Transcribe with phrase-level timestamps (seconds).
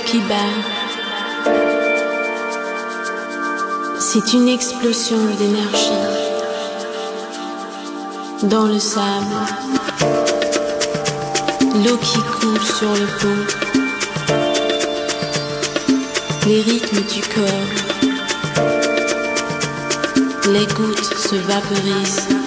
[0.00, 0.72] Qui battent.
[3.98, 6.02] C'est une explosion d'énergie
[8.44, 9.34] dans le sable,
[11.84, 13.44] l'eau qui coule sur le pont,
[16.46, 17.72] les rythmes du corps,
[20.52, 22.43] les gouttes se vaporisent.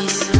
[0.00, 0.39] Vaporisent.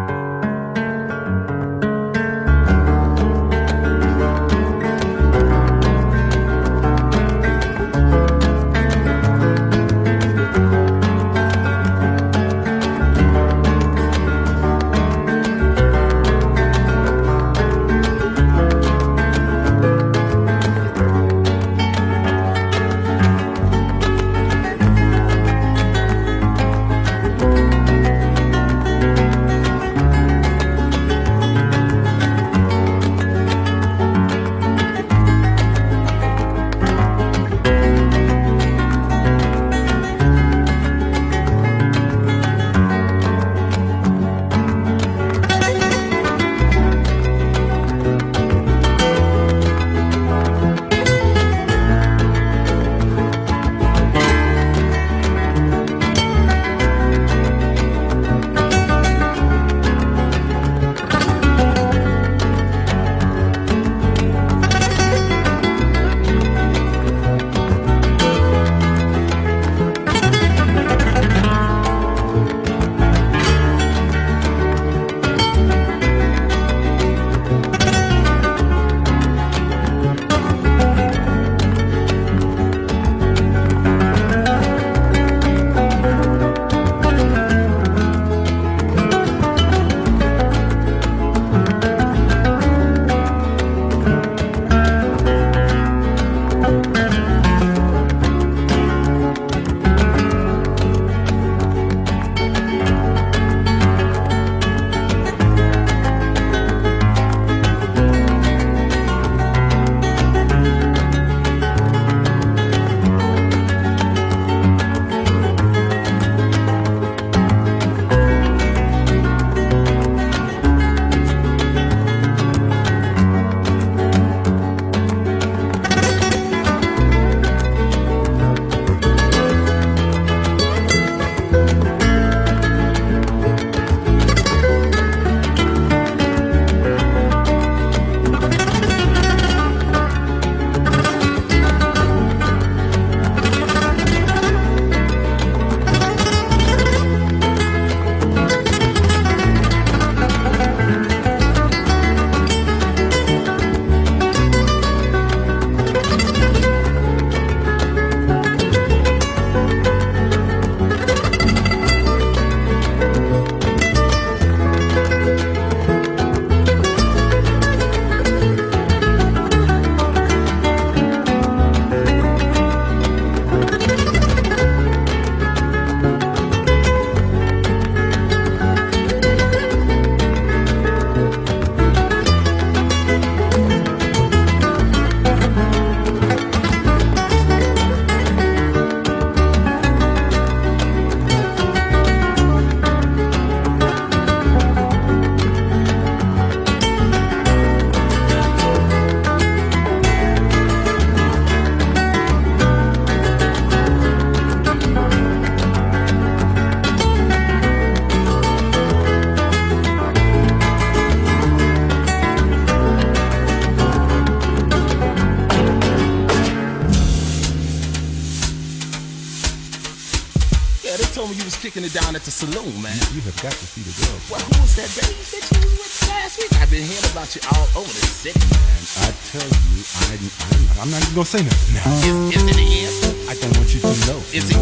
[222.21, 222.93] At the saloon, man.
[223.17, 224.13] You have got to see the girl.
[224.29, 226.53] Well, who was that baby that you was with last week?
[226.61, 228.81] I've been hearing about you all over the city, man.
[229.01, 231.89] I tell you, I, I, I'm not even gonna say nothing now.
[232.05, 232.93] Is, is it in?
[233.25, 234.21] I don't want you to know.
[234.37, 234.61] Is it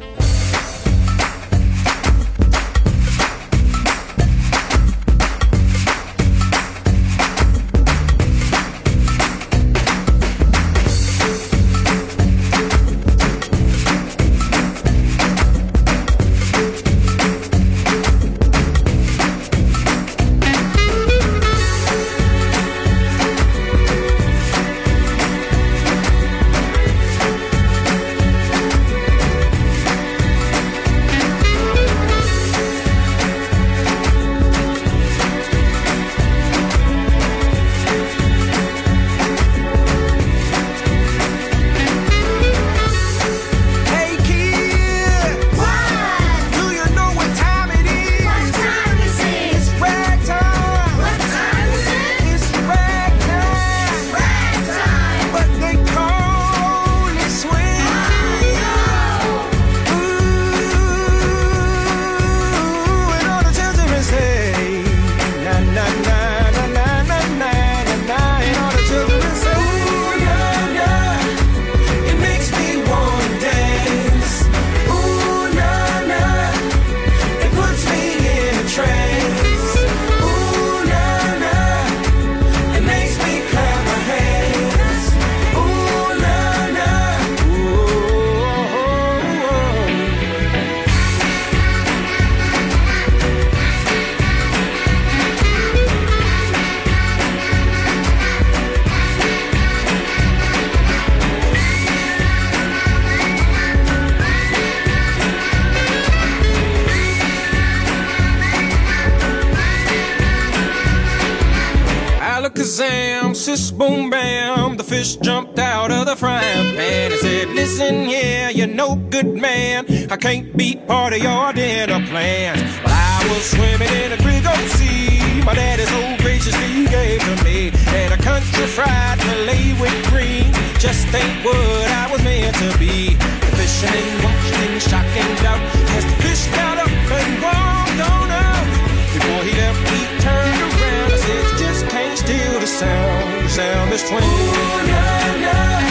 [113.51, 114.77] Goes boom bam.
[114.77, 119.33] The fish jumped out of the frying pan and said, Listen here, you're no good
[119.47, 119.85] man.
[120.09, 122.61] I can't be part of your dinner plans.
[122.85, 125.43] Well, I was swimming in a big old sea.
[125.43, 127.71] My daddy so graciously gave to me.
[127.99, 130.47] And a country fried fillet with green.
[130.79, 133.15] Just ain't what I was meant to be.
[133.15, 135.63] The fisherman watched in shock and doubt
[135.97, 138.67] as the fish got up and walked on out.
[139.13, 140.00] Before he left,
[142.31, 143.45] steal the sound.
[143.45, 145.90] The sound is twin.